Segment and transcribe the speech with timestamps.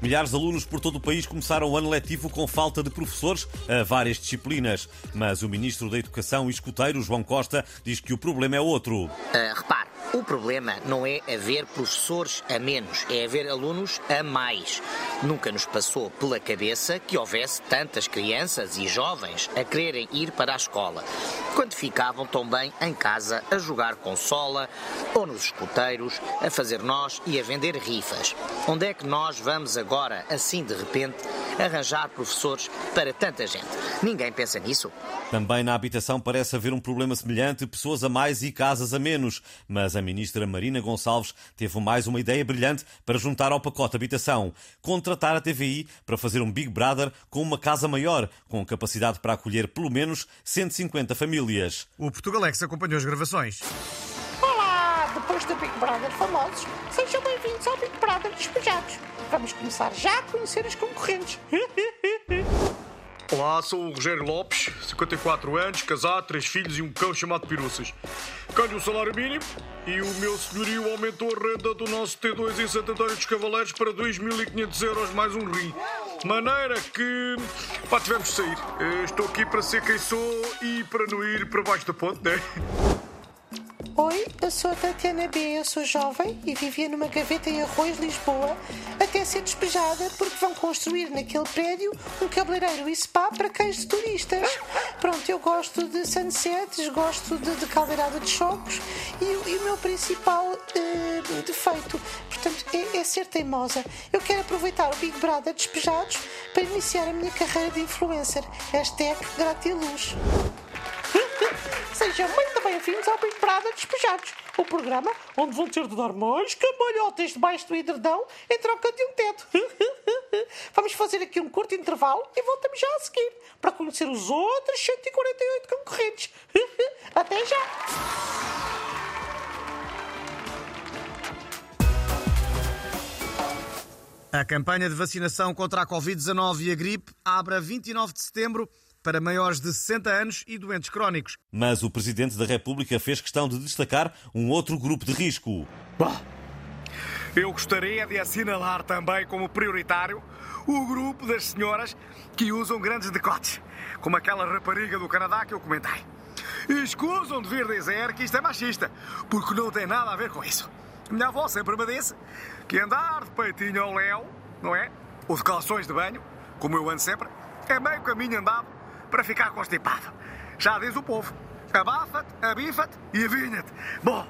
[0.00, 3.48] Milhares de alunos por todo o país começaram o ano letivo com falta de professores
[3.68, 4.88] a várias disciplinas.
[5.12, 9.06] Mas o Ministro da Educação e escuteiro, João Costa, diz que o problema é outro.
[9.06, 9.10] Uh,
[9.56, 14.80] repare, o problema não é haver professores a menos, é haver alunos a mais.
[15.22, 20.54] Nunca nos passou pela cabeça que houvesse tantas crianças e jovens a quererem ir para
[20.54, 21.04] a escola,
[21.54, 24.68] quando ficavam tão bem em casa a jogar consola
[25.14, 28.34] ou nos escuteiros, a fazer nós e a vender rifas.
[28.66, 31.16] Onde é que nós vamos agora, assim de repente,
[31.58, 33.66] arranjar professores para tanta gente?
[34.02, 34.92] Ninguém pensa nisso.
[35.30, 39.42] Também na habitação parece haver um problema semelhante, pessoas a mais e casas a menos.
[39.66, 44.52] Mas a ministra Marina Gonçalves teve mais uma ideia brilhante para juntar ao pacote habitação.
[44.80, 49.34] Contratar a TVI para fazer um Big Brother com uma casa maior, com capacidade para
[49.34, 51.38] acolher pelo menos 150 famílias.
[51.96, 53.60] O Portugalex acompanhou as gravações.
[54.42, 55.10] Olá!
[55.14, 58.98] Depois do Big Brother famosos, sejam bem-vindos ao Big Brother Despejados.
[59.30, 61.38] Vamos começar já a conhecer os concorrentes.
[63.32, 67.94] Olá, sou o Rogério Lopes, 54 anos, casado, três filhos e um cão chamado Piruças.
[68.54, 69.44] Ganho o salário mínimo
[69.86, 73.72] e o meu senhorio aumentou a renda do nosso T2 em Santo António dos Cavaleiros
[73.72, 75.74] para 2.500 euros mais um rim.
[76.24, 77.36] Maneira que.
[77.88, 78.58] pá, tivemos de sair.
[78.80, 82.20] Eh, Estou aqui para ser quem sou e para não ir para baixo da ponte,
[82.24, 82.40] né?
[84.00, 87.98] Oi, eu sou a Tatiana B, eu sou jovem e vivia numa gaveta em Arroz,
[87.98, 88.56] Lisboa,
[89.00, 91.90] até ser despejada porque vão construir naquele prédio
[92.22, 94.48] um cabeleireiro e spa para cães de turistas.
[95.00, 98.80] Pronto, eu gosto de sunsets, gosto de, de caldeirada de chocos
[99.20, 103.84] e, e o meu principal eh, defeito, portanto, é, é ser teimosa.
[104.12, 106.18] Eu quero aproveitar o Big Brother despejados
[106.54, 108.44] para iniciar a minha carreira de influencer.
[108.70, 110.14] Hashtag gratiluz.
[111.98, 116.54] Sejam muito bem-vindos ao Big Brother Despejados, o programa onde vão ter de dar mais
[116.54, 119.48] cambalhotas debaixo do edredão em troca de um teto.
[120.74, 124.78] Vamos fazer aqui um curto intervalo e voltamos já a seguir para conhecer os outros
[124.80, 126.32] 148 concorrentes.
[127.16, 128.28] Até já!
[134.30, 138.68] A campanha de vacinação contra a Covid-19 e a gripe abre a 29 de setembro
[139.08, 141.38] para maiores de 60 anos e doentes crónicos.
[141.50, 145.66] Mas o Presidente da República fez questão de destacar um outro grupo de risco.
[145.98, 146.14] Bom,
[147.34, 150.22] eu gostaria de assinalar também como prioritário
[150.66, 151.96] o grupo das senhoras
[152.36, 153.62] que usam grandes decotes,
[154.02, 156.04] como aquela rapariga do Canadá que eu comentei.
[156.68, 158.90] E escusam de vir dizer que isto é machista,
[159.30, 160.70] porque não tem nada a ver com isso.
[161.10, 162.14] Minha avó sempre me disse
[162.68, 164.26] que andar de peitinho ao léu,
[164.62, 164.90] não é?
[165.26, 166.22] Ou de calções de banho,
[166.58, 167.26] como eu ando sempre,
[167.70, 168.77] é meio caminho andado
[169.08, 170.12] para ficar constipado.
[170.58, 171.32] Já diz o povo:
[171.72, 173.72] abafa-te, abifa-te e avinha-te.
[174.02, 174.26] Bom,